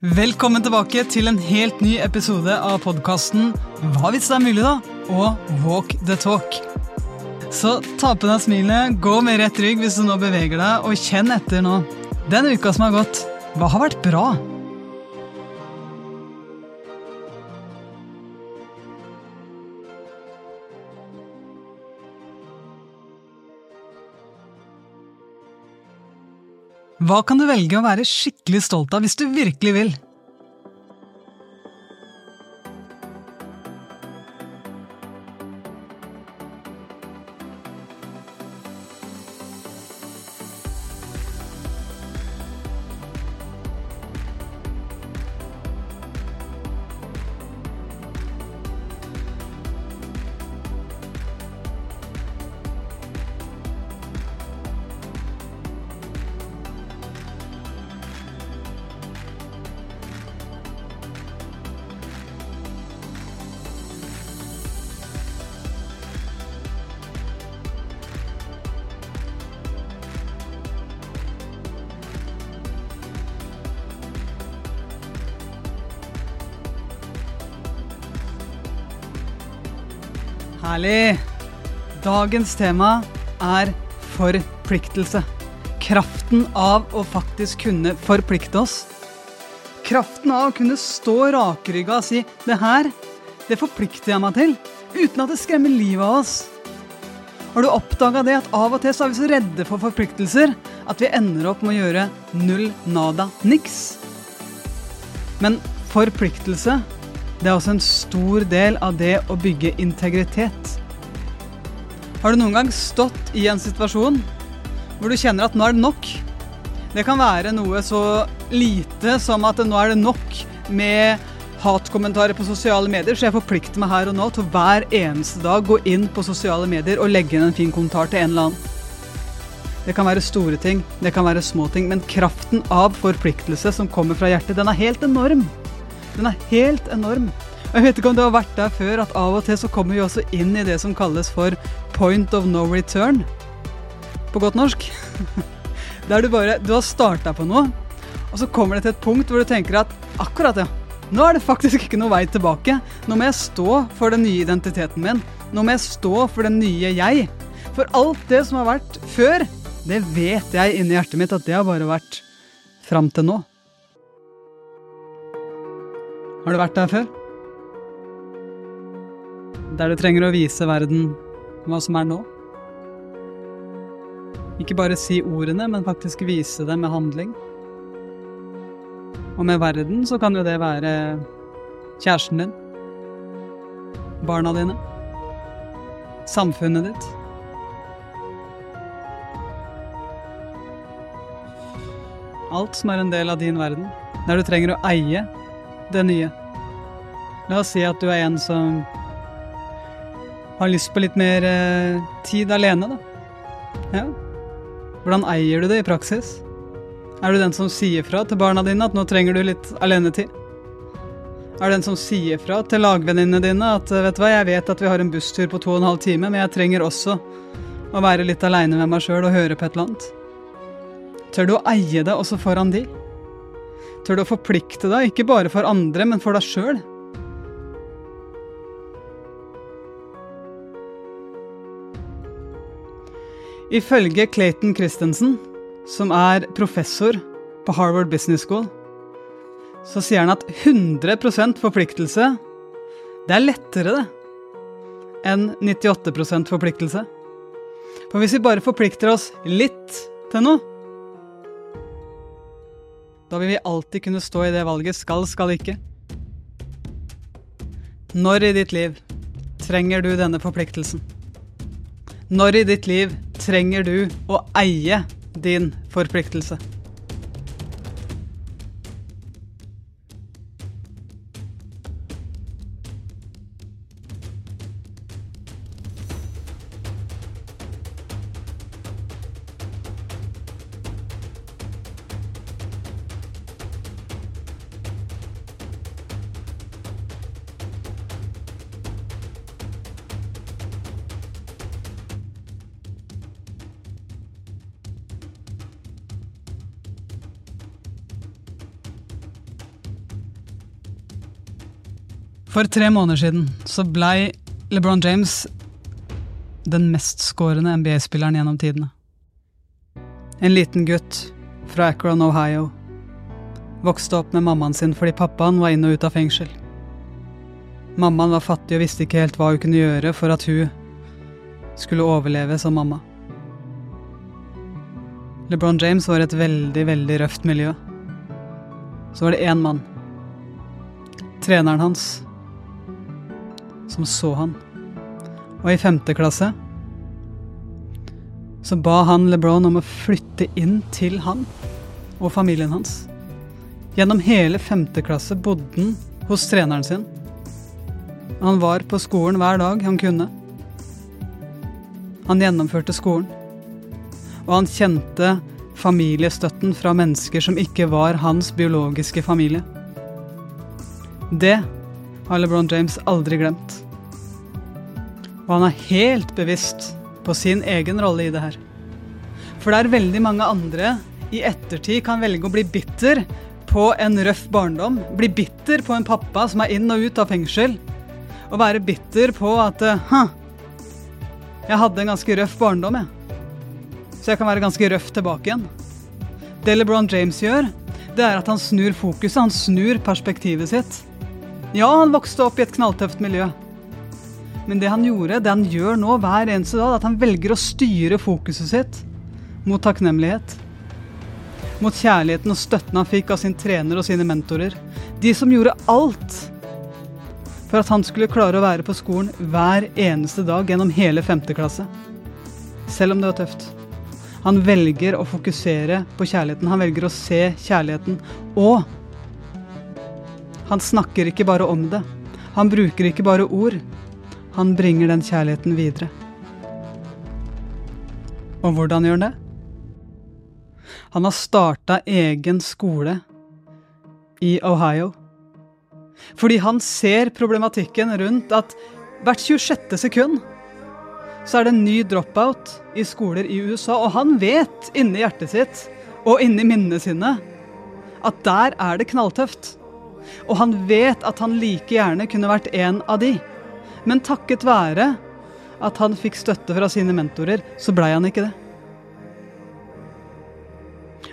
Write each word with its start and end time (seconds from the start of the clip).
Velkommen 0.00 0.62
tilbake 0.64 1.02
til 1.12 1.28
en 1.28 1.36
helt 1.44 1.82
ny 1.84 1.98
episode 2.00 2.54
av 2.56 2.78
podkasten 2.80 3.50
Hva 3.92 4.08
hvis 4.14 4.30
det 4.30 4.36
er 4.38 4.40
mulig, 4.46 4.62
da? 4.64 4.78
og 5.12 5.50
Walk 5.60 5.92
the 6.08 6.16
talk. 6.16 6.56
Så 7.52 7.74
ta 8.00 8.14
på 8.16 8.30
deg 8.30 8.40
smilet, 8.40 8.96
gå 8.96 9.18
med 9.20 9.42
rett 9.42 9.60
rygg 9.60 9.82
hvis 9.84 9.98
du 10.00 10.06
nå 10.06 10.16
beveger 10.22 10.56
deg, 10.56 10.88
og 10.88 10.96
kjenn 10.96 11.28
etter 11.36 11.60
nå. 11.66 11.82
Den 12.32 12.48
uka 12.48 12.72
som 12.72 12.86
har 12.86 12.96
gått, 12.96 13.20
hva 13.60 13.68
har 13.74 13.84
vært 13.84 14.00
bra? 14.06 14.24
Hva 27.00 27.22
kan 27.24 27.40
du 27.40 27.46
velge 27.48 27.78
å 27.78 27.84
være 27.84 28.04
skikkelig 28.04 28.60
stolt 28.66 28.92
av 28.92 29.00
hvis 29.00 29.16
du 29.16 29.24
virkelig 29.32 29.72
vil? 29.72 29.92
Herlig! 80.70 81.18
Dagens 82.04 82.52
tema 82.54 83.00
er 83.42 83.72
forpliktelse. 84.14 85.18
Kraften 85.82 86.44
av 86.54 86.84
å 86.94 87.02
faktisk 87.02 87.64
kunne 87.64 87.96
forplikte 87.98 88.60
oss. 88.60 88.76
Kraften 89.82 90.30
av 90.30 90.44
å 90.46 90.54
kunne 90.54 90.76
stå 90.78 91.32
rakrygga 91.34 91.96
og 91.96 92.06
si 92.06 92.22
'det 92.44 92.58
her, 92.60 92.92
det 93.48 93.58
forplikter 93.58 94.12
jeg 94.12 94.22
meg 94.22 94.34
til', 94.38 94.54
uten 94.94 95.24
at 95.24 95.32
det 95.34 95.40
skremmer 95.42 95.74
livet 95.74 96.06
av 96.06 96.20
oss. 96.20 96.46
Har 97.50 97.62
du 97.62 97.68
oppdaga 97.68 98.22
det 98.22 98.38
at 98.38 98.54
av 98.54 98.72
og 98.72 98.80
til 98.80 98.94
så 98.94 99.04
er 99.04 99.08
vi 99.08 99.18
så 99.18 99.30
redde 99.34 99.66
for 99.66 99.82
forpliktelser 99.82 100.54
at 100.86 101.00
vi 101.02 101.10
ender 101.10 101.50
opp 101.50 101.66
med 101.66 101.74
å 101.74 101.80
gjøre 101.82 102.08
null 102.46 102.70
nada 102.86 103.26
niks? 103.42 103.98
Men 105.42 105.58
forpliktelse 105.90 106.78
det 107.40 107.48
er 107.48 107.54
også 107.54 107.72
en 107.72 107.82
stor 107.84 108.44
del 108.48 108.76
av 108.84 108.98
det 109.00 109.16
å 109.32 109.36
bygge 109.40 109.72
integritet. 109.80 110.74
Har 112.20 112.34
du 112.34 112.40
noen 112.40 112.58
gang 112.58 112.72
stått 112.74 113.32
i 113.32 113.46
en 113.48 113.60
situasjon 113.60 114.18
hvor 115.00 115.08
du 115.08 115.16
kjenner 115.16 115.48
at 115.48 115.56
nå 115.56 115.64
er 115.64 115.76
det 115.76 115.80
nok? 115.80 116.08
Det 116.92 117.04
kan 117.06 117.20
være 117.20 117.54
noe 117.56 117.80
så 117.86 118.26
lite 118.52 119.16
som 119.22 119.46
at 119.48 119.62
nå 119.64 119.78
er 119.80 119.94
det 119.94 120.00
nok 120.02 120.40
med 120.68 121.28
hatkommentarer 121.60 122.36
på 122.36 122.44
sosiale 122.44 122.88
medier, 122.92 123.16
så 123.16 123.28
jeg 123.28 123.36
forplikter 123.36 123.80
meg 123.80 123.92
her 123.92 124.10
og 124.10 124.16
nå 124.16 124.28
til 124.34 124.48
hver 124.52 124.86
eneste 124.96 125.42
dag 125.44 125.64
gå 125.68 125.78
inn 125.88 126.06
på 126.12 126.24
sosiale 126.24 126.68
medier 126.68 127.00
og 127.00 127.12
legge 127.12 127.36
inn 127.36 127.46
en 127.48 127.56
fin 127.56 127.72
kommentar 127.72 128.10
til 128.12 128.22
en 128.22 128.32
eller 128.32 128.50
annen. 128.50 128.68
Det 129.86 129.94
kan 129.96 130.04
være 130.04 130.24
store 130.24 130.58
ting, 130.60 130.82
det 131.00 131.14
kan 131.16 131.24
være 131.24 131.40
små 131.44 131.70
ting, 131.72 131.88
men 131.88 132.04
kraften 132.08 132.60
av 132.68 132.96
forpliktelse 133.00 133.72
som 133.72 133.88
kommer 133.88 134.18
fra 134.18 134.28
hjertet, 134.28 134.58
den 134.60 134.68
er 134.68 134.76
helt 134.76 135.04
enorm. 135.04 135.46
Den 136.20 136.28
er 136.28 136.42
helt 136.50 136.88
enorm. 136.92 137.30
Og 137.70 137.76
Jeg 137.78 137.84
vet 137.86 137.98
ikke 138.00 138.10
om 138.10 138.16
du 138.18 138.20
har 138.20 138.34
vært 138.34 138.50
der 138.58 138.72
før, 138.76 139.00
at 139.06 139.12
av 139.16 139.38
og 139.38 139.46
til 139.46 139.56
så 139.56 139.70
kommer 139.72 139.96
vi 139.96 140.02
også 140.04 140.24
inn 140.36 140.52
i 140.52 140.64
det 140.66 140.76
som 140.82 140.92
kalles 140.92 141.30
for 141.32 141.54
point 141.96 142.34
of 142.36 142.44
no 142.44 142.66
return. 142.68 143.22
På 144.34 144.42
godt 144.42 144.58
norsk. 144.58 144.84
Der 146.10 146.20
du 146.20 146.28
bare 146.28 146.58
Du 146.58 146.72
har 146.74 146.82
starta 146.82 147.32
på 147.32 147.44
noe, 147.46 147.70
og 148.32 148.36
så 148.40 148.48
kommer 148.50 148.76
det 148.76 148.82
til 148.84 148.92
et 148.92 149.02
punkt 149.04 149.30
hvor 149.30 149.40
du 149.40 149.48
tenker 149.48 149.78
at 149.80 149.92
akkurat, 150.20 150.58
ja. 150.58 150.66
Nå 151.10 151.24
er 151.24 151.38
det 151.38 151.44
faktisk 151.44 151.86
ikke 151.86 151.98
noe 152.00 152.12
vei 152.12 152.24
tilbake. 152.28 152.76
Nå 153.08 153.16
må 153.16 153.28
jeg 153.28 153.38
stå 153.38 153.84
for 153.96 154.12
den 154.12 154.26
nye 154.26 154.44
identiteten 154.44 155.02
min. 155.02 155.22
Nå 155.54 155.64
må 155.64 155.72
jeg 155.72 155.86
stå 155.86 156.26
for 156.28 156.46
den 156.46 156.58
nye 156.60 156.92
jeg. 156.92 157.28
For 157.78 157.88
alt 157.96 158.26
det 158.28 158.42
som 158.48 158.60
har 158.60 158.74
vært 158.74 159.00
før, 159.14 159.46
det 159.86 160.02
vet 160.12 160.58
jeg 160.58 160.82
inni 160.82 160.98
hjertet 160.98 161.22
mitt 161.22 161.32
at 161.32 161.46
det 161.46 161.56
har 161.56 161.66
bare 161.66 161.88
vært 161.88 162.20
fram 162.86 163.08
til 163.14 163.30
nå. 163.30 163.40
Har 166.40 166.54
du 166.54 166.56
vært 166.56 166.76
der 166.78 166.88
før? 166.88 167.08
Der 169.76 169.90
du 169.92 169.98
trenger 170.00 170.24
å 170.24 170.32
vise 170.32 170.64
verden 170.64 171.10
hva 171.68 171.80
som 171.84 171.98
er 172.00 172.06
nå? 172.08 172.16
Ikke 174.60 174.76
bare 174.76 174.96
si 174.96 175.18
ordene, 175.20 175.66
men 175.68 175.84
faktisk 175.84 176.24
vise 176.24 176.64
det 176.64 176.76
med 176.80 176.92
handling. 176.92 177.34
Og 179.36 179.44
med 179.48 179.60
verden 179.60 180.06
så 180.08 180.16
kan 180.20 180.36
jo 180.36 180.44
det 180.44 180.54
være 180.60 180.92
kjæresten 182.00 182.40
din, 182.40 182.54
barna 184.28 184.52
dine, 184.56 184.76
samfunnet 186.28 186.88
ditt. 186.88 187.10
Alt 192.48 192.80
som 192.80 192.94
er 192.94 193.04
en 193.04 193.12
del 193.12 193.28
av 193.28 193.40
din 193.44 193.60
verden, 193.60 193.84
der 194.24 194.40
du 194.40 194.44
trenger 194.48 194.74
å 194.74 194.80
eie 194.88 195.24
det 195.92 196.06
nye. 196.08 196.30
La 197.50 197.60
oss 197.60 197.72
si 197.74 197.82
at 197.86 198.00
du 198.02 198.10
er 198.10 198.24
en 198.24 198.38
som 198.38 198.80
har 200.60 200.68
lyst 200.68 200.92
på 200.94 201.00
litt 201.00 201.16
mer 201.16 201.44
eh, 201.46 202.02
tid 202.26 202.52
alene, 202.52 202.90
da. 202.92 202.98
Ja. 203.94 204.04
Hvordan 205.02 205.24
eier 205.32 205.62
du 205.62 205.70
det 205.70 205.80
i 205.80 205.86
praksis? 205.86 206.36
Er 207.24 207.32
du 207.32 207.40
den 207.40 207.54
som 207.56 207.70
sier 207.72 208.04
fra 208.04 208.22
til 208.28 208.38
barna 208.40 208.62
dine 208.64 208.84
at 208.84 208.94
nå 208.96 209.06
trenger 209.08 209.36
du 209.36 209.42
litt 209.44 209.72
alenetid? 209.80 210.28
Er 211.60 211.68
du 211.68 211.74
den 211.74 211.84
som 211.84 211.96
sier 212.00 212.40
fra 212.40 212.62
til 212.64 212.84
lagvenninnene 212.84 213.42
dine 213.44 213.74
at 213.76 213.90
vet 213.92 214.16
du 214.16 214.22
hva, 214.22 214.30
jeg 214.32 214.48
vet 214.48 214.70
at 214.72 214.84
vi 214.84 214.88
har 214.88 215.02
en 215.02 215.12
busstur 215.12 215.48
på 215.52 215.60
to 215.60 215.74
og 215.74 215.82
en 215.82 215.88
halv 215.90 216.00
time, 216.04 216.28
men 216.28 216.40
jeg 216.40 216.54
trenger 216.54 216.84
også 216.84 217.18
å 217.90 218.04
være 218.04 218.24
litt 218.28 218.44
aleine 218.46 218.78
med 218.78 218.92
meg 218.92 219.04
sjøl 219.04 219.26
og 219.26 219.34
høre 219.34 219.56
på 219.56 219.66
et 219.66 219.76
eller 219.76 219.88
annet? 219.88 220.08
Tør 221.34 221.48
du 221.48 221.56
å 221.56 221.64
eie 221.72 222.04
det 222.04 222.16
også 222.16 222.40
foran 222.40 222.72
de? 222.72 222.86
Tør 224.06 224.18
du 224.18 224.22
å 224.24 224.28
forplikte 224.28 224.88
deg, 224.90 225.10
ikke 225.10 225.26
bare 225.28 225.52
for 225.52 225.66
andre, 225.68 226.06
men 226.08 226.22
for 226.22 226.36
deg 226.36 226.44
sjøl? 226.46 226.80
Ifølge 233.70 234.26
Clayton 234.26 234.72
Christensen, 234.74 235.36
som 235.86 236.10
er 236.10 236.48
professor 236.56 237.14
på 237.66 237.74
Harvard 237.76 238.10
Business 238.10 238.42
School, 238.42 238.64
så 239.86 240.02
sier 240.02 240.24
han 240.24 240.32
at 240.32 240.42
100% 240.64 241.60
forpliktelse, 241.62 242.32
det 243.28 243.36
er 243.36 243.44
lettere 243.44 243.94
det 243.94 244.06
enn 245.28 245.50
98% 245.60 246.50
forpliktelse. 246.50 247.04
For 248.10 248.18
hvis 248.18 248.34
vi 248.36 248.42
bare 248.42 248.64
forplikter 248.64 249.12
oss 249.12 249.30
litt 249.46 250.00
til 250.32 250.44
noe, 250.46 250.69
da 253.30 253.38
vil 253.38 253.52
vi 253.52 253.62
alltid 253.64 254.02
kunne 254.02 254.20
stå 254.20 254.44
i 254.48 254.50
det 254.50 254.64
valget 254.66 254.98
skal, 254.98 255.22
skal 255.26 255.54
ikke. 255.54 255.76
Når 258.10 258.48
i 258.48 258.52
ditt 258.56 258.72
liv 258.74 258.96
trenger 259.62 260.02
du 260.02 260.16
denne 260.18 260.40
forpliktelsen? 260.42 260.98
Når 262.30 262.60
i 262.60 262.64
ditt 262.66 262.90
liv 262.90 263.14
trenger 263.38 263.86
du 263.86 264.10
å 264.26 264.42
eie 264.58 265.04
din 265.38 265.70
forpliktelse? 265.94 266.58
For 302.50 302.64
tre 302.64 302.90
måneder 302.90 303.16
siden 303.16 303.50
så 303.64 303.84
blei 303.84 304.32
LeBron 304.70 305.00
James 305.00 305.46
den 306.64 306.88
mestskårende 306.90 307.76
NBA-spilleren 307.76 308.34
gjennom 308.34 308.56
tidene. 308.58 308.88
En 310.40 310.54
liten 310.54 310.84
gutt 310.84 311.32
fra 311.70 311.92
Akron, 311.92 312.22
Ohio. 312.22 312.70
Vokste 313.86 314.16
opp 314.16 314.32
med 314.32 314.42
mammaen 314.42 314.74
sin 314.74 314.94
fordi 314.98 315.12
pappaen 315.20 315.60
var 315.62 315.70
inn 315.70 315.86
og 315.86 315.94
ut 315.94 316.06
av 316.08 316.16
fengsel. 316.16 316.48
Mammaen 317.94 318.34
var 318.34 318.42
fattig 318.42 318.80
og 318.80 318.82
visste 318.82 319.06
ikke 319.06 319.22
helt 319.22 319.38
hva 319.38 319.52
hun 319.52 319.60
kunne 319.62 319.78
gjøre 319.78 320.10
for 320.16 320.34
at 320.34 320.46
hun 320.50 320.72
skulle 321.78 322.02
overleve 322.02 322.58
som 322.58 322.74
mamma. 322.74 322.98
LeBron 325.54 325.78
James 325.78 326.08
var 326.10 326.26
et 326.26 326.34
veldig, 326.34 326.82
veldig 326.90 327.20
røft 327.22 327.46
miljø. 327.46 327.70
Så 329.14 329.28
var 329.28 329.38
det 329.38 329.46
én 329.46 329.62
mann, 329.62 329.78
treneren 331.46 331.86
hans, 331.86 332.24
som 334.00 334.06
så 334.06 334.34
han. 334.34 334.54
Og 335.62 335.72
i 335.72 335.78
femte 335.78 336.14
klasse 336.16 336.52
så 338.62 338.76
ba 338.76 339.02
han 339.08 339.30
LeBron 339.32 339.64
om 339.66 339.78
å 339.80 339.84
flytte 339.84 340.46
inn 340.60 340.80
til 340.92 341.18
han 341.24 341.46
og 342.20 342.32
familien 342.32 342.72
hans. 342.72 343.06
Gjennom 343.96 344.20
hele 344.22 344.60
femte 344.60 345.02
klasse 345.02 345.34
bodde 345.34 345.64
han 345.76 345.96
hos 346.28 346.44
treneren 346.50 346.84
sin. 346.84 347.06
Han 348.40 348.60
var 348.60 348.84
på 348.88 349.00
skolen 349.00 349.40
hver 349.40 349.58
dag 349.60 349.82
han 349.84 349.98
kunne. 350.00 350.28
Han 352.28 352.40
gjennomførte 352.40 352.94
skolen. 352.94 353.26
Og 354.46 354.54
han 354.54 354.68
kjente 354.70 355.34
familiestøtten 355.80 356.72
fra 356.76 356.92
mennesker 356.96 357.42
som 357.44 357.58
ikke 357.60 357.88
var 357.90 358.20
hans 358.20 358.52
biologiske 358.56 359.24
familie. 359.24 359.64
Det 361.30 361.58
har 362.28 362.38
LeBron 362.38 362.68
James 362.70 362.98
aldri 363.10 363.40
glemt. 363.40 363.80
Og 365.50 365.56
han 365.56 365.66
er 365.66 365.78
helt 365.90 366.30
bevisst 366.38 366.92
på 367.26 367.34
sin 367.34 367.64
egen 367.66 367.98
rolle 367.98 368.28
i 368.28 368.30
det 368.30 368.42
her. 368.44 368.58
For 369.58 369.74
det 369.74 369.80
er 369.82 369.94
veldig 369.98 370.20
mange 370.22 370.46
andre 370.46 370.92
i 371.34 371.42
ettertid 371.42 372.04
kan 372.06 372.22
velge 372.22 372.46
å 372.46 372.52
bli 372.54 372.62
bitter 372.62 373.24
på 373.66 373.88
en 373.98 374.18
røff 374.22 374.44
barndom. 374.54 375.00
Bli 375.18 375.26
bitter 375.42 375.82
på 375.82 375.96
en 375.96 376.06
pappa 376.06 376.46
som 376.50 376.62
er 376.62 376.76
inn 376.76 376.86
og 376.94 377.02
ut 377.02 377.18
av 377.18 377.34
fengsel. 377.34 377.74
Og 378.50 378.62
være 378.62 378.82
bitter 378.82 379.34
på 379.34 379.56
at 379.62 379.82
Hæ, 380.10 380.22
jeg 381.66 381.78
hadde 381.82 382.02
en 382.02 382.12
ganske 382.14 382.36
røff 382.38 382.54
barndom, 382.58 383.00
jeg. 383.00 383.38
Så 384.20 384.32
jeg 384.32 384.40
kan 384.40 384.50
være 384.50 384.62
ganske 384.62 384.88
røff 384.94 385.10
tilbake 385.14 385.50
igjen. 385.50 385.66
Det 386.62 386.76
LeBron 386.76 387.10
James 387.10 387.38
gjør, 387.42 387.70
det 388.14 388.24
er 388.26 388.38
at 388.38 388.50
han 388.50 388.58
snur 388.60 388.94
fokuset, 388.94 389.38
han 389.38 389.54
snur 389.54 389.98
perspektivet 390.06 390.70
sitt. 390.70 391.02
Ja, 391.74 391.88
han 392.00 392.14
vokste 392.14 392.46
opp 392.46 392.58
i 392.58 392.66
et 392.66 392.74
knalltøft 392.74 393.22
miljø. 393.22 393.48
Men 394.70 394.78
det 394.78 394.86
han 394.86 395.02
gjorde, 395.02 395.40
det 395.42 395.50
han 395.50 395.64
gjør 395.66 395.96
nå 395.98 396.14
hver 396.22 396.46
eneste 396.54 396.78
dag, 396.78 396.92
er 396.92 397.00
at 397.00 397.06
han 397.08 397.16
velger 397.18 397.50
å 397.50 397.58
styre 397.58 398.20
fokuset 398.22 398.68
sitt 398.70 399.00
mot 399.66 399.82
takknemlighet. 399.82 400.54
Mot 401.82 401.96
kjærligheten 401.96 402.54
og 402.54 402.60
støtten 402.60 403.00
han 403.00 403.08
fikk 403.08 403.32
av 403.34 403.40
sin 403.42 403.56
trener 403.58 403.98
og 403.98 404.06
sine 404.06 404.22
mentorer. 404.28 404.78
De 405.18 405.34
som 405.34 405.50
gjorde 405.50 405.74
alt 405.90 406.38
for 407.66 407.80
at 407.82 407.90
han 407.90 408.06
skulle 408.06 408.30
klare 408.30 408.60
å 408.60 408.62
være 408.62 408.86
på 408.86 408.94
skolen 408.94 409.34
hver 409.50 409.88
eneste 409.98 410.46
dag 410.46 410.70
gjennom 410.70 410.94
hele 410.94 411.26
5. 411.26 411.42
klasse. 411.50 411.90
Selv 412.86 413.18
om 413.18 413.24
det 413.24 413.32
var 413.32 413.40
tøft. 413.42 413.66
Han 414.46 414.62
velger 414.70 415.18
å 415.18 415.26
fokusere 415.26 416.04
på 416.14 416.30
kjærligheten. 416.30 416.70
Han 416.70 416.86
velger 416.86 417.10
å 417.10 417.16
se 417.18 417.48
kjærligheten. 417.66 418.22
Og 418.54 418.86
han 420.70 420.90
snakker 420.94 421.34
ikke 421.34 421.50
bare 421.50 421.66
om 421.66 421.88
det. 421.90 422.06
Han 422.54 422.70
bruker 422.70 423.10
ikke 423.10 423.26
bare 423.26 423.50
ord. 423.50 423.82
Han 424.56 424.74
bringer 424.76 425.08
den 425.08 425.22
kjærligheten 425.22 425.76
videre. 425.78 426.08
Og 428.60 428.74
hvordan 428.76 429.06
gjør 429.06 429.16
han 429.16 429.26
det? 429.28 429.34
Han 431.14 431.26
har 431.26 431.34
starta 431.34 432.00
egen 432.06 432.60
skole 432.62 433.18
i 434.40 434.58
Ohio. 434.62 435.12
Fordi 436.38 436.58
han 436.62 436.80
ser 436.82 437.32
problematikken 437.34 438.12
rundt 438.20 438.52
at 438.52 438.74
hvert 439.24 439.40
26. 439.40 439.98
sekund 439.98 440.40
så 441.48 441.60
er 441.60 441.66
det 441.66 441.72
en 441.72 441.84
ny 441.84 442.00
dropout 442.04 442.76
i 442.94 443.04
skoler 443.06 443.48
i 443.48 443.60
USA. 443.64 443.96
Og 443.96 444.12
han 444.14 444.36
vet 444.42 444.90
inni 444.94 445.22
hjertet 445.22 445.54
sitt 445.54 445.86
og 446.28 446.42
inni 446.44 446.66
minnene 446.68 447.00
sine 447.00 447.36
at 448.26 448.42
der 448.44 448.76
er 448.76 449.00
det 449.00 449.08
knalltøft. 449.10 449.74
Og 450.46 450.58
han 450.60 450.74
vet 450.88 451.24
at 451.26 451.40
han 451.40 451.56
like 451.62 451.88
gjerne 451.94 452.28
kunne 452.30 452.50
vært 452.50 452.68
en 452.76 453.00
av 453.08 453.22
de. 453.22 453.38
Men 454.08 454.22
takket 454.24 454.64
være 454.66 455.12
at 455.80 456.00
han 456.00 456.16
fikk 456.18 456.36
støtte 456.36 456.76
fra 456.76 456.88
sine 456.92 457.14
mentorer, 457.16 457.62
så 457.80 457.92
blei 457.96 458.12
han 458.12 458.26
ikke 458.28 458.46
det. 458.46 458.54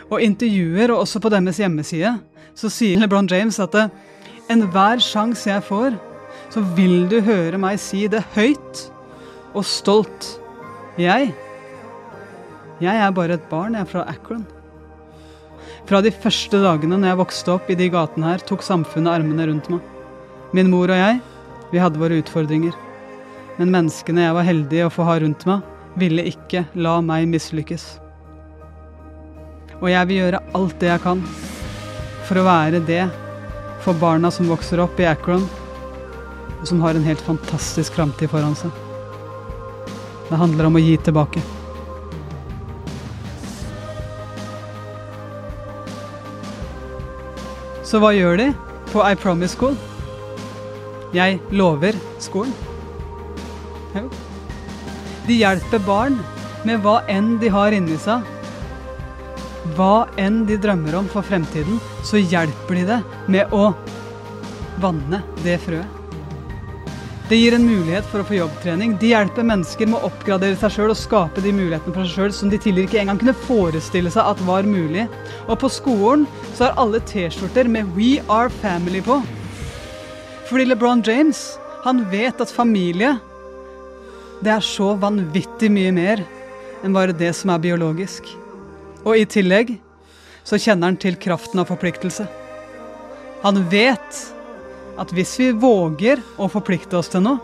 Og 0.07 0.23
intervjuer, 0.23 0.91
og 0.93 1.03
også 1.03 1.19
på 1.23 1.31
deres 1.31 1.59
hjemmeside, 1.59 2.13
så 2.57 2.71
sier 2.71 2.99
LeBron 3.01 3.27
James 3.29 3.59
at 3.59 3.75
enhver 4.51 5.03
sjanse 5.03 5.49
jeg 5.49 5.65
får, 5.67 5.97
så 6.53 6.63
vil 6.77 7.09
du 7.11 7.19
høre 7.23 7.59
meg 7.59 7.79
si 7.81 8.05
det 8.11 8.23
høyt 8.35 8.87
og 9.53 9.65
stolt. 9.67 10.37
Jeg 10.97 11.33
Jeg 12.79 12.93
er 13.01 13.11
bare 13.11 13.33
et 13.33 13.49
barn, 13.49 13.73
jeg 13.73 13.81
er 13.81 13.89
fra 13.89 14.05
Akron. 14.07 14.45
Fra 15.87 16.01
de 16.01 16.11
første 16.11 16.59
dagene 16.61 16.97
når 16.99 17.09
jeg 17.09 17.19
vokste 17.21 17.53
opp 17.55 17.69
i 17.71 17.77
de 17.79 17.87
gatene 17.89 18.27
her, 18.29 18.43
tok 18.45 18.61
samfunnet 18.61 19.17
armene 19.17 19.47
rundt 19.49 19.69
meg. 19.71 19.81
Min 20.53 20.69
mor 20.69 20.91
og 20.93 20.99
jeg, 20.99 21.19
vi 21.71 21.81
hadde 21.81 21.99
våre 21.99 22.19
utfordringer. 22.21 22.75
Men 23.57 23.73
menneskene 23.73 24.27
jeg 24.27 24.35
var 24.37 24.47
heldig 24.47 24.83
å 24.85 24.91
få 24.93 25.07
ha 25.07 25.17
rundt 25.21 25.45
meg, 25.49 25.65
ville 25.97 26.27
ikke 26.29 26.65
la 26.77 26.99
meg 27.01 27.25
mislykkes. 27.31 27.85
Og 29.81 29.89
jeg 29.91 30.09
vil 30.09 30.21
gjøre 30.21 30.43
alt 30.57 30.77
det 30.81 30.91
jeg 30.91 31.03
kan 31.03 31.23
for 32.27 32.39
å 32.39 32.45
være 32.47 32.81
det 32.85 33.05
for 33.85 33.97
barna 33.97 34.31
som 34.33 34.49
vokser 34.51 34.81
opp 34.83 34.99
i 34.99 35.07
Akron, 35.07 35.45
og 36.57 36.65
som 36.67 36.81
har 36.83 36.97
en 36.97 37.05
helt 37.05 37.21
fantastisk 37.23 37.95
framtid 37.95 38.29
foran 38.31 38.57
seg. 38.57 38.73
Det 40.27 40.39
handler 40.41 40.67
om 40.67 40.75
å 40.75 40.83
gi 40.83 40.97
tilbake. 41.05 41.43
Så 47.87 48.01
hva 48.03 48.11
gjør 48.11 48.41
de 48.41 48.49
på 48.91 48.99
I 49.07 49.15
Promise 49.15 49.55
School? 49.55 49.77
Jeg 51.15 51.39
lover 51.55 51.95
skolen. 52.19 52.53
De 55.27 55.35
hjelper 55.35 55.79
barn 55.85 56.17
med 56.67 56.81
hva 56.83 56.99
enn 57.11 57.37
de 57.41 57.51
har 57.51 57.75
inni 57.75 57.97
seg. 58.01 58.25
Hva 59.75 60.07
enn 60.19 60.43
de 60.47 60.57
drømmer 60.59 60.95
om 60.99 61.07
for 61.11 61.25
fremtiden, 61.27 61.79
så 62.07 62.19
hjelper 62.19 62.79
de 62.79 62.87
det 62.87 62.99
med 63.27 63.53
å 63.55 63.71
vanne 64.83 65.23
det 65.43 65.57
frøet. 65.63 65.93
Det 67.27 67.35
gir 67.35 67.57
en 67.57 67.65
mulighet 67.67 68.05
for 68.07 68.23
å 68.23 68.27
få 68.27 68.37
jobbtrening. 68.37 68.93
De 69.01 69.09
hjelper 69.11 69.43
mennesker 69.43 69.89
med 69.91 69.99
å 69.99 70.07
oppgradere 70.07 70.55
seg 70.59 70.71
sjøl 70.71 70.93
og 70.93 70.99
skape 70.99 71.43
de 71.43 71.51
mulighetene 71.51 71.91
for 71.91 72.07
seg 72.07 72.21
sjøl 72.21 72.35
som 72.37 72.51
de 72.51 72.59
tidligere 72.63 72.87
ikke 72.87 73.01
engang 73.01 73.19
kunne 73.19 73.35
forestille 73.43 74.11
seg 74.13 74.31
at 74.31 74.43
var 74.47 74.67
mulig. 74.67 75.09
Og 75.49 75.57
på 75.59 75.71
skolen 75.75 76.23
så 76.53 76.69
har 76.69 76.79
alle 76.79 77.03
T-skjorter 77.03 77.67
med 77.71 77.91
We 77.99 78.13
Are 78.31 78.47
Family 78.61 79.03
på. 79.03 79.19
Fordi 80.47 80.65
LeBron 80.65 81.03
James, 81.05 81.59
han 81.83 82.05
vet 82.11 82.41
at 82.41 82.51
familie, 82.51 83.17
det 84.39 84.53
er 84.53 84.63
så 84.63 84.93
vanvittig 84.99 85.69
mye 85.73 85.91
mer 85.91 86.21
enn 86.85 86.95
bare 86.95 87.15
det 87.15 87.33
som 87.35 87.51
er 87.51 87.63
biologisk. 87.63 88.29
Og 89.03 89.17
i 89.17 89.25
tillegg 89.27 89.75
så 90.47 90.59
kjenner 90.61 90.91
han 90.91 90.99
til 91.01 91.17
kraften 91.19 91.59
av 91.59 91.67
forpliktelse. 91.67 92.27
Han 93.43 93.59
vet 93.71 94.21
at 94.97 95.11
hvis 95.13 95.35
vi 95.41 95.51
våger 95.51 96.23
å 96.39 96.47
forplikte 96.51 96.95
oss 96.99 97.11
til 97.11 97.25
noe, 97.27 97.41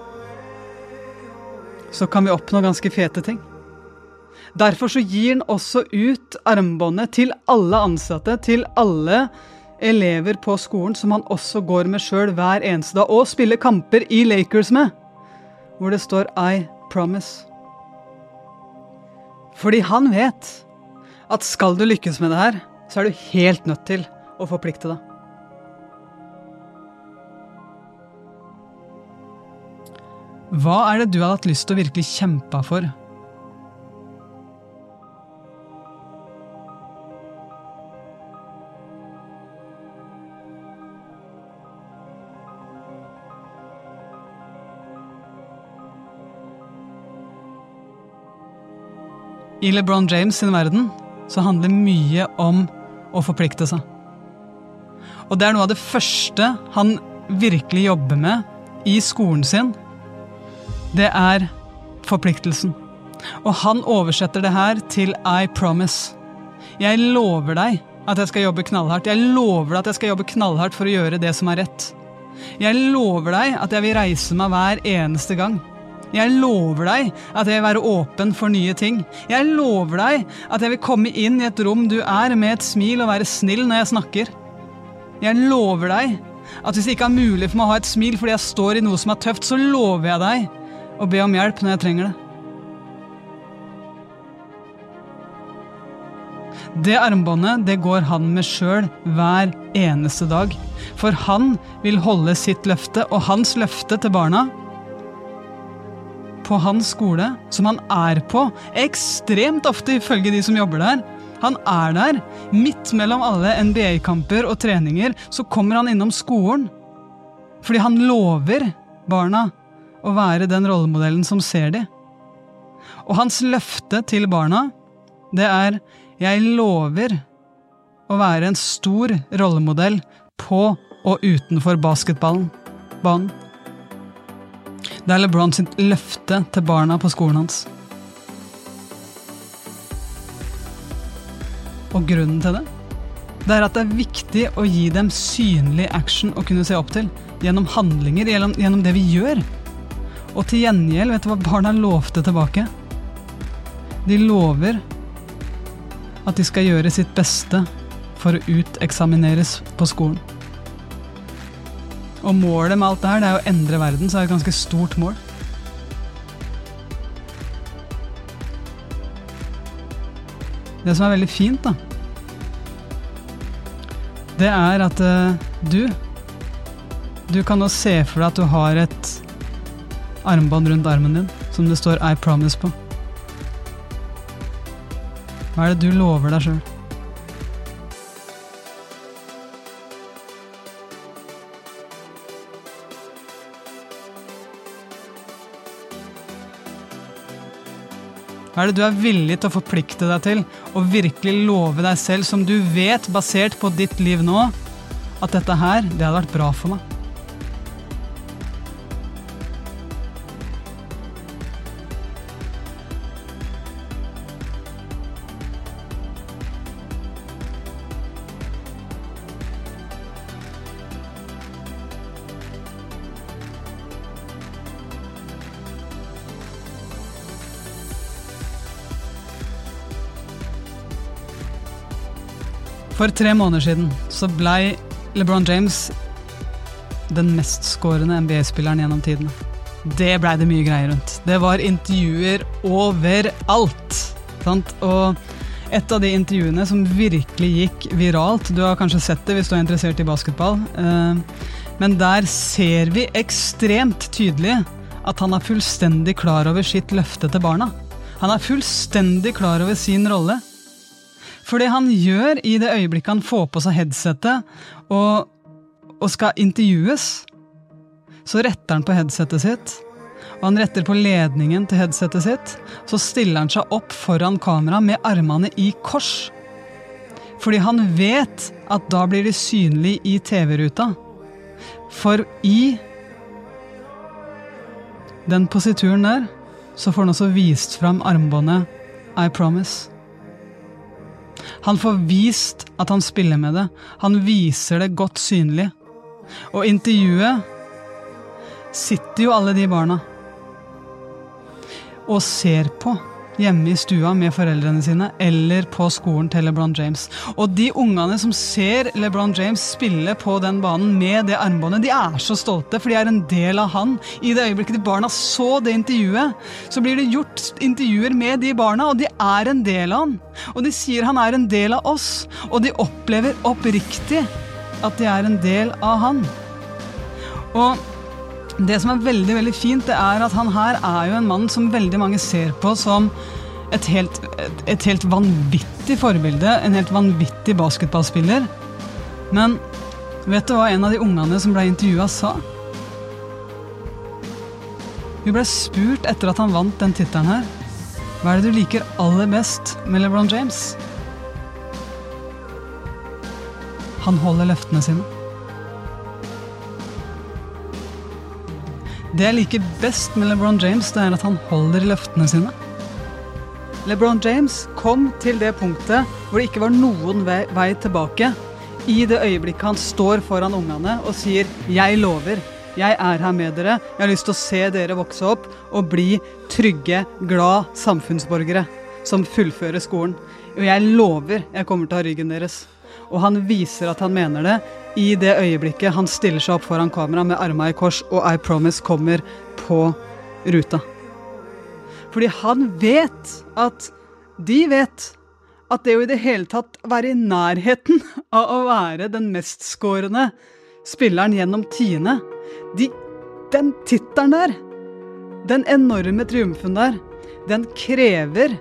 så 1.93 2.07
kan 2.09 2.25
vi 2.25 2.33
oppnå 2.33 2.63
ganske 2.63 2.89
fete 2.89 3.21
ting. 3.25 3.41
Derfor 4.57 4.89
så 4.89 5.01
gir 5.01 5.35
han 5.35 5.43
også 5.49 5.83
ut 5.91 6.37
armbåndet 6.49 7.13
til 7.19 7.33
alle 7.49 7.83
ansatte, 7.89 8.37
til 8.47 8.63
alle 8.79 9.27
elever 9.83 10.37
på 10.41 10.55
skolen, 10.59 10.95
som 10.95 11.11
han 11.15 11.25
også 11.33 11.61
går 11.67 11.89
med 11.91 12.01
sjøl 12.03 12.33
hver 12.35 12.63
eneste 12.63 12.97
dag, 12.97 13.09
og 13.11 13.27
spiller 13.29 13.59
kamper 13.59 14.05
i 14.09 14.23
Lakers 14.27 14.71
med, 14.73 14.93
hvor 15.79 15.93
det 15.93 16.01
står 16.03 16.29
I 16.39 16.65
promise. 16.93 17.45
Fordi 19.59 19.83
han 19.85 20.11
vet 20.13 20.51
at 21.31 21.45
skal 21.45 21.77
du 21.77 21.85
lykkes 21.85 22.19
med 22.23 22.33
det 22.33 22.39
her, 22.39 22.61
så 22.89 23.01
er 23.01 23.09
du 23.09 23.23
helt 23.33 23.67
nødt 23.69 23.85
til 23.89 24.05
å 24.41 24.47
forplikte 24.49 24.91
deg. 24.91 25.09
Hva 30.63 30.75
er 30.91 31.01
det 31.01 31.13
du 31.13 31.21
hadde 31.23 31.37
hatt 31.39 31.47
lyst 31.49 31.65
til 31.65 31.73
å 31.77 31.81
virkelig 31.81 32.05
kjempe 32.11 32.59
for? 32.67 32.85
I 49.63 49.71
LeBron 49.71 50.07
James 50.11 50.37
sin 50.37 50.51
verden 50.51 50.89
så 51.31 51.41
handler 51.45 51.71
mye 51.71 52.25
om 52.41 52.65
å 53.15 53.21
forplikte 53.23 53.63
seg. 53.69 53.79
Og 55.31 55.39
det 55.39 55.47
er 55.47 55.55
noe 55.55 55.63
av 55.63 55.71
det 55.71 55.79
første 55.79 56.49
han 56.75 56.97
virkelig 57.39 57.85
jobber 57.85 58.19
med 58.19 58.83
i 58.89 58.97
skolen 58.99 59.45
sin. 59.47 59.71
Det 60.91 61.07
er 61.07 61.47
forpliktelsen. 62.03 62.75
Og 63.47 63.53
han 63.63 63.79
oversetter 63.87 64.43
det 64.43 64.51
her 64.51 64.83
til 64.91 65.15
I 65.23 65.47
promise. 65.55 66.11
Jeg 66.83 66.99
lover 66.99 67.55
deg 67.55 67.79
at 68.11 68.19
jeg 68.19 68.33
skal 68.33 68.49
jobbe 68.49 68.67
knallhardt. 68.67 69.07
Jeg 69.07 69.31
lover 69.31 69.77
deg 69.77 69.79
at 69.85 69.93
jeg 69.93 70.01
skal 70.01 70.11
jobbe 70.11 70.31
knallhardt 70.33 70.75
for 70.75 70.91
å 70.91 70.97
gjøre 70.97 71.23
det 71.23 71.31
som 71.39 71.47
er 71.53 71.63
rett. 71.63 71.93
Jeg 72.59 72.89
lover 72.91 73.31
deg 73.31 73.61
at 73.63 73.71
jeg 73.71 73.87
vil 73.87 73.95
reise 73.95 74.35
meg 74.35 74.51
hver 74.51 74.83
eneste 74.91 75.39
gang. 75.39 75.61
Jeg 76.13 76.35
lover 76.37 76.85
deg 76.85 77.09
at 77.33 77.49
jeg 77.49 77.57
vil 77.57 77.65
være 77.65 77.85
åpen 77.89 78.33
for 78.37 78.53
nye 78.53 78.75
ting. 78.77 79.01
Jeg 79.31 79.49
lover 79.49 79.97
deg 79.97 80.27
at 80.53 80.61
jeg 80.61 80.75
vil 80.75 80.83
komme 80.83 81.09
inn 81.09 81.41
i 81.41 81.47
et 81.49 81.63
rom 81.65 81.87
du 81.89 81.99
er, 82.01 82.35
med 82.37 82.59
et 82.59 82.65
smil 82.65 83.01
og 83.01 83.09
være 83.09 83.27
snill 83.27 83.65
når 83.65 83.81
jeg 83.81 83.91
snakker. 83.95 84.33
Jeg 85.23 85.49
lover 85.49 85.89
deg 85.93 86.17
at 86.61 86.75
hvis 86.75 86.85
det 86.85 86.97
ikke 86.97 87.07
er 87.07 87.15
mulig 87.15 87.49
for 87.49 87.59
meg 87.59 87.65
å 87.65 87.73
ha 87.73 87.79
et 87.81 87.87
smil 87.89 88.17
fordi 88.19 88.35
jeg 88.35 88.45
står 88.45 88.77
i 88.77 88.83
noe 88.85 88.99
som 88.99 89.13
er 89.13 89.21
tøft, 89.25 89.47
så 89.47 89.57
lover 89.57 90.11
jeg 90.11 90.21
deg 90.23 91.01
å 91.01 91.09
be 91.09 91.23
om 91.23 91.33
hjelp 91.33 91.63
når 91.63 91.73
jeg 91.73 91.83
trenger 91.85 92.09
det. 92.09 92.17
Det 96.83 96.95
armbåndet 96.97 97.67
det 97.67 97.77
går 97.83 98.05
han 98.09 98.31
med 98.33 98.45
sjøl 98.47 98.87
hver 99.17 99.51
eneste 99.77 100.25
dag. 100.29 100.53
For 100.97 101.15
han 101.25 101.53
vil 101.83 101.99
holde 102.01 102.33
sitt 102.37 102.65
løfte, 102.69 103.05
og 103.13 103.25
hans 103.27 103.53
løfte 103.59 103.99
til 104.01 104.13
barna 104.13 104.47
på 106.43 106.59
hans 106.61 106.91
skole, 106.93 107.33
som 107.53 107.67
han 107.69 107.79
er 107.91 108.21
på, 108.31 108.47
ekstremt 108.79 109.67
ofte 109.69 109.97
ifølge 109.99 110.33
de 110.33 110.41
som 110.45 110.57
jobber 110.57 110.81
der. 110.83 111.03
Han 111.43 111.57
er 111.67 111.95
der. 111.95 112.21
Midt 112.55 112.93
mellom 112.95 113.23
alle 113.25 113.55
NBA-kamper 113.67 114.47
og 114.47 114.59
treninger 114.63 115.15
så 115.29 115.43
kommer 115.43 115.81
han 115.81 115.91
innom 115.91 116.11
skolen. 116.13 116.69
Fordi 117.63 117.81
han 117.83 117.99
lover 118.07 118.69
barna 119.11 119.47
å 120.03 120.13
være 120.15 120.49
den 120.51 120.67
rollemodellen 120.67 121.23
som 121.27 121.41
ser 121.43 121.71
de. 121.75 121.83
Og 123.07 123.17
hans 123.19 123.41
løfte 123.43 124.01
til 124.07 124.27
barna, 124.31 124.69
det 125.35 125.47
er 125.47 125.79
'Jeg 126.19 126.55
lover 126.55 127.19
å 128.09 128.17
være 128.19 128.47
en 128.47 128.55
stor 128.55 129.11
rollemodell 129.31 130.01
på 130.37 130.77
og 131.05 131.19
utenfor 131.23 131.75
basketballen. 131.81 132.51
Banen. 133.03 133.42
Det 135.03 135.11
er 135.11 135.19
LeBron 135.19 135.51
sitt 135.51 135.73
løfte 135.81 136.37
til 136.55 136.63
barna 136.63 136.95
på 136.95 137.09
skolen 137.11 137.41
hans. 137.41 137.65
Og 141.91 142.05
grunnen 142.07 142.39
til 142.43 142.55
det? 142.55 142.63
Det 143.43 143.51
er 143.51 143.65
at 143.65 143.75
det 143.75 143.83
er 143.83 143.97
viktig 143.97 144.45
å 144.55 144.63
gi 144.63 144.85
dem 144.95 145.09
synlig 145.11 145.89
action 145.91 146.31
å 146.39 146.43
kunne 146.47 146.63
se 146.63 146.77
opp 146.79 146.93
til. 146.95 147.09
Gjennom 147.43 147.67
handlinger, 147.67 148.31
gjennom, 148.31 148.55
gjennom 148.55 148.85
det 148.85 148.95
vi 148.95 149.03
gjør. 149.17 149.43
Og 150.33 150.47
til 150.47 150.63
gjengjeld, 150.63 151.11
vet 151.11 151.27
du 151.27 151.33
hva 151.33 151.39
barna 151.51 151.73
lovte 151.75 152.23
tilbake? 152.23 152.63
De 154.07 154.21
lover 154.23 154.79
at 156.23 156.39
de 156.39 156.47
skal 156.47 156.69
gjøre 156.69 156.91
sitt 156.95 157.11
beste 157.17 157.59
for 158.23 158.39
å 158.39 158.45
uteksamineres 158.47 159.57
på 159.75 159.89
skolen. 159.91 160.32
Og 162.23 162.35
målet 162.35 162.79
med 162.79 162.87
alt 162.87 163.01
det 163.03 163.11
her 163.11 163.23
det 163.23 163.29
er 163.29 163.39
å 163.39 163.47
endre 163.51 163.79
verden, 163.81 164.09
så 164.09 164.17
er 164.17 164.23
det 164.23 164.31
et 164.31 164.35
ganske 164.37 164.55
stort 164.55 164.95
mål. 165.01 165.15
Det 170.83 170.95
som 170.95 171.07
er 171.07 171.15
veldig 171.15 171.31
fint, 171.31 171.63
da, 171.63 171.73
det 174.39 174.49
er 174.49 174.81
at 174.83 175.03
uh, 175.03 175.35
du 175.71 175.87
Du 177.33 177.39
kan 177.43 177.57
nå 177.57 177.69
se 177.71 177.93
for 178.05 178.19
deg 178.21 178.27
at 178.27 178.37
du 178.37 178.43
har 178.51 178.77
et 178.77 179.07
armbånd 180.29 180.67
rundt 180.69 180.87
armen 180.87 181.15
din 181.17 181.29
som 181.51 181.65
det 181.69 181.79
står 181.79 181.97
'I 181.97 182.13
promise' 182.15 182.59
på. 182.59 182.69
Hva 185.55 185.65
er 185.65 185.73
det 185.73 185.81
du 185.81 185.97
lover 185.97 186.29
deg 186.29 186.45
sjøl? 186.45 186.72
Er 198.63 198.71
det 198.71 198.79
du 198.79 198.85
er 198.85 198.95
villig 198.95 199.39
til 199.39 199.51
å 199.51 199.57
forplikte 199.57 200.07
deg 200.09 200.23
til, 200.25 200.43
og 200.73 200.89
virkelig 200.93 201.35
love 201.47 201.83
deg 201.85 201.99
selv, 201.99 202.27
som 202.27 202.45
du 202.47 202.55
vet, 202.73 203.11
basert 203.13 203.59
på 203.59 203.71
ditt 203.75 203.99
liv 204.03 204.23
nå, 204.25 204.47
at 205.23 205.35
dette 205.35 205.59
her, 205.59 205.85
det 205.85 206.01
hadde 206.01 206.17
vært 206.21 206.35
bra 206.35 206.51
for 206.55 206.75
meg? 206.75 206.92
For 232.97 233.09
tre 233.09 233.33
måneder 233.33 233.63
siden 233.65 233.87
så 234.13 234.29
blei 234.29 234.75
LeBron 235.17 235.45
James 235.49 235.87
den 237.13 237.33
mestskårende 237.37 238.19
NBA-spilleren 238.25 238.81
gjennom 238.83 239.01
tidene. 239.03 239.33
Det 239.97 240.15
blei 240.23 240.33
det 240.39 240.47
mye 240.47 240.65
greier 240.65 240.91
rundt. 240.93 241.17
Det 241.27 241.39
var 241.43 241.61
intervjuer 241.61 242.45
overalt. 242.63 243.97
Sant? 244.43 244.75
Og 244.85 245.17
et 245.73 245.91
av 245.91 246.01
de 246.03 246.13
intervjuene 246.13 246.65
som 246.69 246.83
virkelig 246.85 247.49
gikk 247.49 247.85
viralt 247.97 248.51
Du 248.53 248.61
har 248.61 248.77
kanskje 248.77 249.01
sett 249.01 249.23
det 249.25 249.39
hvis 249.39 249.49
du 249.49 249.55
er 249.57 249.63
interessert 249.63 249.99
i 249.99 250.07
basketball. 250.07 250.59
Eh, 250.77 251.49
men 251.81 251.97
der 251.99 252.27
ser 252.29 252.93
vi 252.93 253.07
ekstremt 253.17 254.07
tydelig 254.13 254.59
at 255.03 255.19
han 255.19 255.33
er 255.35 255.43
fullstendig 255.43 256.15
klar 256.21 256.47
over 256.47 256.63
sitt 256.63 256.93
løfte 256.95 257.27
til 257.27 257.43
barna. 257.43 257.71
Han 258.21 258.31
er 258.31 258.43
fullstendig 258.43 259.33
klar 259.35 259.65
over 259.65 259.75
sin 259.75 260.05
rolle. 260.07 260.37
For 261.43 261.59
det 261.59 261.69
han 261.73 261.89
gjør 261.91 262.39
i 262.45 262.57
det 262.61 262.71
øyeblikket 262.71 263.17
han 263.17 263.23
får 263.25 263.47
på 263.51 263.63
seg 263.65 263.75
headsetet 263.77 264.91
og, 264.93 265.27
og 265.99 266.11
skal 266.11 266.37
intervjues, 266.39 267.25
så 268.23 268.43
retter 268.45 268.77
han 268.77 268.85
på 268.87 268.95
headsetet 268.95 269.43
sitt. 269.43 269.73
Og 270.39 270.47
han 270.49 270.59
retter 270.59 270.85
på 270.87 270.95
ledningen 270.95 271.65
til 271.67 271.81
headsetet 271.83 272.25
sitt. 272.25 272.55
Så 272.87 272.99
stiller 272.99 273.43
han 273.43 273.51
seg 273.51 273.71
opp 273.75 273.91
foran 273.95 274.39
kamera 274.43 274.79
med 274.83 275.03
armene 275.07 275.51
i 275.59 275.69
kors. 275.83 276.31
Fordi 277.43 277.59
han 277.59 277.81
vet 277.97 278.49
at 278.71 278.87
da 278.91 279.03
blir 279.09 279.27
de 279.27 279.35
synlige 279.35 279.99
i 280.07 280.17
TV-ruta. 280.23 280.93
For 281.91 282.23
i 282.47 282.75
den 285.29 285.47
posituren 285.47 286.07
der, 286.07 286.27
så 286.75 286.91
får 286.91 287.03
han 287.03 287.13
også 287.13 287.31
vist 287.35 287.77
fram 287.79 288.01
armbåndet 288.07 288.67
I 289.19 289.27
Promise. 289.29 289.92
Han 291.63 291.77
får 291.79 291.93
vist 292.09 292.65
at 292.77 292.89
han 292.89 293.01
spiller 293.01 293.37
med 293.39 293.53
det. 293.55 293.67
Han 294.03 294.19
viser 294.25 294.79
det 294.83 294.95
godt 294.99 295.17
synlig. 295.21 295.69
Og 296.51 296.65
intervjuet 296.65 297.41
sitter 298.73 299.27
jo 299.27 299.33
alle 299.35 299.53
de 299.55 299.67
barna 299.69 299.99
og 302.03 302.19
ser 302.23 302.67
på 302.81 302.95
hjemme 303.41 303.71
i 303.71 303.77
stua 303.79 304.13
med 304.17 304.33
foreldrene 304.35 304.83
sine 304.83 305.09
eller 305.21 305.65
på 305.73 305.87
skolen 305.93 306.29
til 306.31 306.47
LeBron 306.47 306.75
James. 306.77 307.07
Og 307.35 307.53
de 307.57 307.69
ungene 307.79 308.17
som 308.21 308.33
ser 308.35 308.91
LeBron 308.97 309.33
James 309.37 309.63
spille 309.73 310.15
på 310.19 310.37
den 310.43 310.61
banen 310.63 310.93
med 310.99 311.29
det 311.29 311.37
armbåndet, 311.39 311.85
de 311.85 311.91
er 311.93 312.17
så 312.21 312.37
stolte, 312.39 312.79
for 312.79 312.91
de 312.91 312.99
er 312.99 313.09
en 313.09 313.23
del 313.31 313.61
av 313.61 313.71
han. 313.73 313.97
I 314.21 314.35
det 314.35 314.49
øyeblikket 314.49 314.77
de 314.77 314.83
barna 314.85 315.09
så 315.11 315.57
det 315.63 315.75
intervjuet, 315.79 316.37
så 316.69 316.83
blir 316.83 316.99
det 316.99 317.09
gjort 317.13 317.63
intervjuer 317.63 318.15
med 318.17 318.43
de 318.43 318.53
barna, 318.57 318.91
og 318.91 319.01
de 319.01 319.09
er 319.09 319.51
en 319.51 319.63
del 319.65 319.93
av 319.93 320.05
han. 320.05 320.17
Og 320.53 320.63
de 320.65 320.73
sier 320.73 321.07
han 321.07 321.19
er 321.21 321.37
en 321.37 321.47
del 321.49 321.77
av 321.77 321.87
oss, 321.89 322.27
og 322.51 322.61
de 322.65 322.73
opplever 322.81 323.37
oppriktig 323.47 324.23
at 324.83 324.99
de 324.99 325.07
er 325.09 325.27
en 325.27 325.39
del 325.43 325.73
av 325.81 325.99
han. 326.03 326.23
Og 327.53 327.92
det 328.61 328.79
som 328.81 328.91
er 328.93 329.05
veldig 329.05 329.37
veldig 329.39 329.53
fint, 329.57 329.85
det 329.87 329.95
er 329.97 330.21
at 330.21 330.33
han 330.37 330.51
her 330.53 330.77
er 330.77 331.09
jo 331.09 331.17
en 331.17 331.29
mann 331.29 331.47
som 331.49 331.71
veldig 331.73 331.99
mange 332.01 332.19
ser 332.21 332.51
på 332.61 332.75
som 332.77 333.09
et 333.73 333.85
helt, 333.89 334.19
et 334.69 334.85
helt 334.85 335.05
vanvittig 335.09 335.97
forbilde. 335.97 336.59
En 336.61 336.77
helt 336.77 336.91
vanvittig 336.93 337.55
basketballspiller. 337.57 338.45
Men 339.33 339.57
vet 340.29 340.45
du 340.47 340.53
hva 340.53 340.69
en 340.69 340.85
av 340.85 340.93
de 340.93 341.01
ungene 341.01 341.39
som 341.41 341.55
ble 341.55 341.65
intervjua, 341.71 342.05
sa? 342.11 342.35
Hun 345.23 345.33
ble 345.33 345.45
spurt 345.47 346.05
etter 346.09 346.29
at 346.29 346.41
han 346.43 346.53
vant 346.53 346.77
den 346.83 346.93
tittelen 346.93 347.31
her. 347.31 347.49
Hva 348.21 348.35
er 348.35 348.43
det 348.43 348.51
du 348.51 348.59
liker 348.59 348.85
aller 349.01 349.27
best 349.31 349.75
med 349.87 350.05
LeBron 350.05 350.29
James? 350.31 350.75
Han 354.05 354.19
holder 354.21 354.51
løftene 354.51 354.83
sine. 354.83 355.12
Det 359.13 359.27
jeg 359.27 359.35
liker 359.37 359.65
best 359.77 360.15
med 360.17 360.31
LeBron 360.31 360.57
James, 360.57 360.87
det 360.89 361.03
er 361.03 361.13
at 361.13 361.21
han 361.21 361.35
holder 361.51 361.83
løftene 361.85 362.25
sine. 362.31 362.49
LeBron 363.85 364.17
James 364.25 364.63
kom 364.79 365.11
til 365.21 365.37
det 365.37 365.51
punktet 365.59 366.07
hvor 366.31 366.39
det 366.39 366.47
ikke 366.47 366.63
var 366.63 366.73
noen 366.73 367.21
vei, 367.27 367.43
vei 367.53 367.67
tilbake. 367.77 368.31
I 368.89 369.03
det 369.05 369.21
øyeblikket 369.21 369.67
han 369.69 369.77
står 369.77 370.23
foran 370.25 370.57
ungene 370.57 370.97
og 371.05 371.13
sier 371.13 371.45
'Jeg 371.69 371.99
lover, 372.01 372.41
jeg 372.75 372.97
er 372.97 373.21
her 373.21 373.31
med 373.31 373.53
dere. 373.53 373.77
Jeg 373.77 374.01
har 374.01 374.09
lyst 374.09 374.25
til 374.25 374.33
å 374.33 374.41
se 374.41 374.69
dere 374.73 374.97
vokse 374.97 375.21
opp 375.29 375.45
og 375.71 375.89
bli 375.89 376.19
trygge, 376.49 377.05
glad 377.21 377.69
samfunnsborgere 377.77 378.65
som 379.05 379.23
fullfører 379.23 379.79
skolen. 379.79 380.15
Og 380.57 380.63
jeg 380.65 380.81
lover 380.81 381.43
jeg 381.53 381.65
kommer 381.67 381.85
til 381.85 381.93
å 381.93 382.01
ha 382.01 382.07
ryggen 382.09 382.33
deres. 382.33 382.65
Og 383.09 383.19
han 383.23 383.41
viser 383.49 383.91
at 383.91 384.01
han 384.03 384.13
mener 384.15 384.45
det 384.45 384.57
i 384.99 385.13
det 385.19 385.35
øyeblikket 385.39 385.95
han 385.95 386.07
stiller 386.09 386.43
seg 386.43 386.57
opp 386.57 386.67
foran 386.67 386.91
kamera 386.93 387.25
med 387.25 387.39
arma 387.41 387.71
i 387.71 387.77
kors 387.77 388.03
og 388.11 388.21
I 388.21 388.37
Promise 388.41 388.83
kommer 388.85 389.23
på 389.63 389.87
ruta. 390.45 390.79
Fordi 392.13 392.29
han 392.43 392.67
vet 392.81 393.35
at 393.57 393.89
de 394.37 394.63
vet 394.69 395.09
at 395.73 395.85
det 395.85 395.95
å 395.97 396.03
i 396.03 396.09
det 396.09 396.19
hele 396.21 396.45
tatt 396.49 396.77
være 396.89 397.13
i 397.13 397.17
nærheten 397.17 398.01
av 398.37 398.51
å 398.53 398.59
være 398.67 399.09
den 399.13 399.31
mestskårende 399.33 400.29
spilleren 400.87 401.35
gjennom 401.37 401.65
tiende 401.73 402.19
de, 402.77 402.89
Den 403.53 403.69
tittelen 403.85 404.33
der, 404.33 404.53
den 405.45 405.63
enorme 405.69 406.25
triumfen 406.25 406.73
der, 406.73 406.95
den 407.47 407.67
krever 407.77 408.55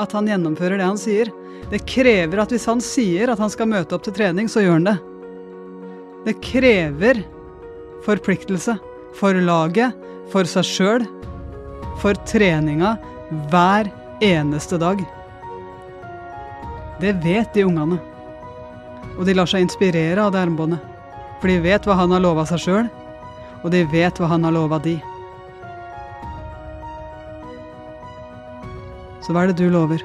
at 0.00 0.12
han 0.12 0.28
gjennomfører 0.28 0.80
det 0.80 0.88
han 0.88 1.00
sier. 1.00 1.30
Det 1.70 1.80
krever 1.88 2.42
at 2.42 2.52
hvis 2.52 2.66
han 2.68 2.82
sier 2.84 3.32
at 3.32 3.40
han 3.40 3.52
skal 3.52 3.70
møte 3.70 3.96
opp 3.96 4.04
til 4.04 4.14
trening, 4.16 4.50
så 4.50 4.62
gjør 4.62 4.78
han 4.78 4.88
det. 4.88 4.96
Det 6.24 6.36
krever 6.44 7.22
forpliktelse 8.04 8.76
for 9.16 9.36
laget, 9.46 9.94
for 10.32 10.48
seg 10.48 10.66
sjøl, 10.68 11.04
for 12.00 12.16
treninga 12.28 12.94
hver 13.52 13.90
eneste 14.24 14.78
dag. 14.80 15.00
Det 17.00 17.14
vet 17.24 17.52
de 17.54 17.64
ungene. 17.66 18.00
Og 19.18 19.24
de 19.28 19.34
lar 19.36 19.48
seg 19.50 19.64
inspirere 19.64 20.22
av 20.22 20.32
det 20.34 20.42
armbåndet. 20.42 20.80
For 21.40 21.50
de 21.50 21.58
vet 21.64 21.86
hva 21.86 21.96
han 21.98 22.14
har 22.14 22.22
lova 22.24 22.46
seg 22.48 22.62
sjøl, 22.64 22.88
og 23.62 23.68
de 23.72 23.84
vet 23.92 24.18
hva 24.20 24.30
han 24.32 24.44
har 24.46 24.54
lova 24.54 24.80
de. 24.82 24.96
Så 29.24 29.32
hva 29.32 29.44
er 29.44 29.52
det 29.52 29.60
du 29.60 29.70
lover? 29.72 30.02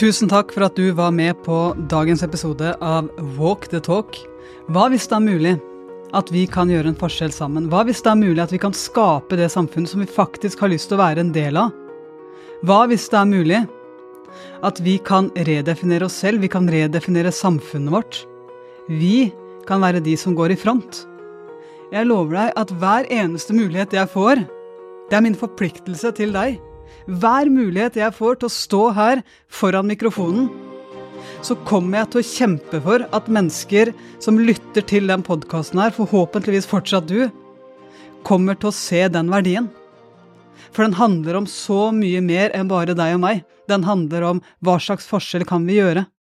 Tusen 0.00 0.30
takk 0.32 0.54
for 0.54 0.64
at 0.64 0.78
du 0.80 0.94
var 0.96 1.10
med 1.12 1.42
på 1.44 1.74
dagens 1.92 2.22
episode 2.24 2.70
av 2.80 3.10
Walk 3.36 3.66
the 3.68 3.82
Talk. 3.84 4.16
Hva 4.72 4.86
hvis 4.88 5.04
det 5.10 5.16
er 5.18 5.26
mulig 5.26 5.50
at 6.16 6.30
vi 6.32 6.46
kan 6.48 6.70
gjøre 6.72 6.88
en 6.88 6.96
forskjell 6.96 7.34
sammen? 7.36 7.66
Hva 7.68 7.82
hvis 7.84 8.00
det 8.00 8.08
er 8.08 8.16
mulig 8.16 8.40
at 8.40 8.54
vi 8.54 8.60
kan 8.62 8.72
skape 8.72 9.36
det 9.36 9.50
samfunnet 9.52 9.92
som 9.92 10.00
vi 10.00 10.08
faktisk 10.08 10.62
har 10.64 10.72
lyst 10.72 10.88
til 10.88 10.96
å 10.96 11.02
være 11.02 11.20
en 11.20 11.34
del 11.34 11.58
av? 11.60 11.74
Hva 12.64 12.78
hvis 12.88 13.04
det 13.12 13.18
er 13.20 13.28
mulig 13.28 13.60
at 14.64 14.80
vi 14.80 14.96
kan 15.04 15.28
redefinere 15.36 16.08
oss 16.08 16.16
selv, 16.24 16.40
vi 16.40 16.48
kan 16.48 16.72
redefinere 16.72 17.34
samfunnet 17.36 17.92
vårt? 17.92 18.22
Vi 18.88 19.28
kan 19.68 19.84
være 19.84 20.00
de 20.00 20.16
som 20.16 20.32
går 20.38 20.56
i 20.56 20.60
front. 20.64 21.02
Jeg 21.92 22.08
lover 22.08 22.38
deg 22.38 22.56
at 22.64 22.72
hver 22.80 23.12
eneste 23.20 23.52
mulighet 23.52 24.00
jeg 24.00 24.14
får, 24.16 24.46
det 25.12 25.20
er 25.20 25.28
min 25.28 25.36
forpliktelse 25.36 26.16
til 26.16 26.32
deg 26.32 26.56
hver 27.06 27.50
mulighet 27.52 27.98
jeg 27.98 28.16
får 28.16 28.40
til 28.40 28.48
å 28.48 28.54
stå 28.54 28.82
her 28.96 29.22
foran 29.50 29.88
mikrofonen, 29.90 30.48
så 31.44 31.56
kommer 31.68 32.00
jeg 32.00 32.10
til 32.10 32.20
å 32.20 32.28
kjempe 32.30 32.80
for 32.84 33.04
at 33.16 33.28
mennesker 33.32 33.92
som 34.22 34.40
lytter 34.40 34.84
til 34.86 35.08
den 35.10 35.24
podkasten 35.24 35.80
her, 35.80 35.92
forhåpentligvis 35.96 36.68
fortsatt 36.68 37.08
du, 37.08 37.28
kommer 38.26 38.58
til 38.58 38.70
å 38.70 38.76
se 38.76 39.06
den 39.12 39.30
verdien. 39.32 39.70
For 40.70 40.84
den 40.84 40.98
handler 40.98 41.40
om 41.40 41.48
så 41.48 41.88
mye 41.94 42.20
mer 42.24 42.52
enn 42.56 42.68
bare 42.70 42.94
deg 42.96 43.16
og 43.16 43.24
meg. 43.24 43.44
Den 43.70 43.86
handler 43.86 44.26
om 44.28 44.42
hva 44.64 44.76
slags 44.82 45.08
forskjell 45.08 45.46
kan 45.48 45.64
vi 45.66 45.78
gjøre. 45.80 46.04